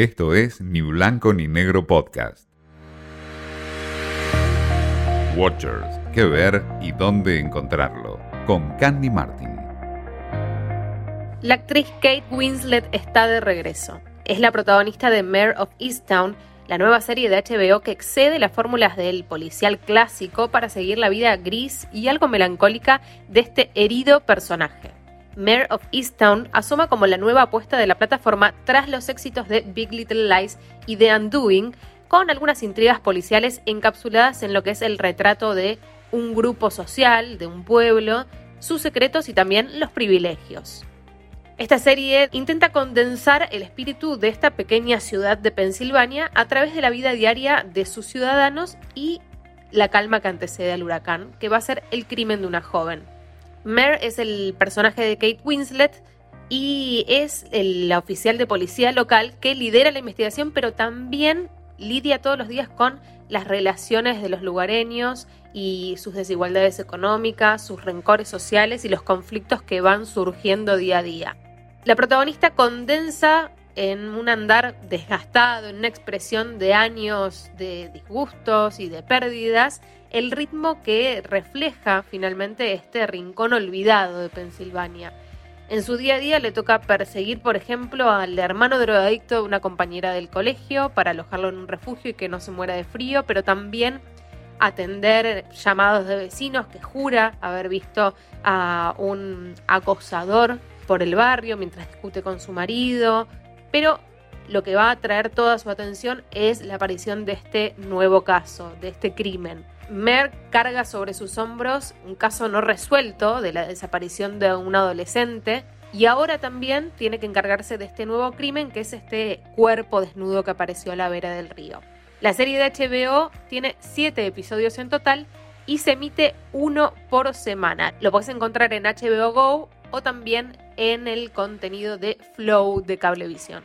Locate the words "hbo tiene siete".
122.70-124.26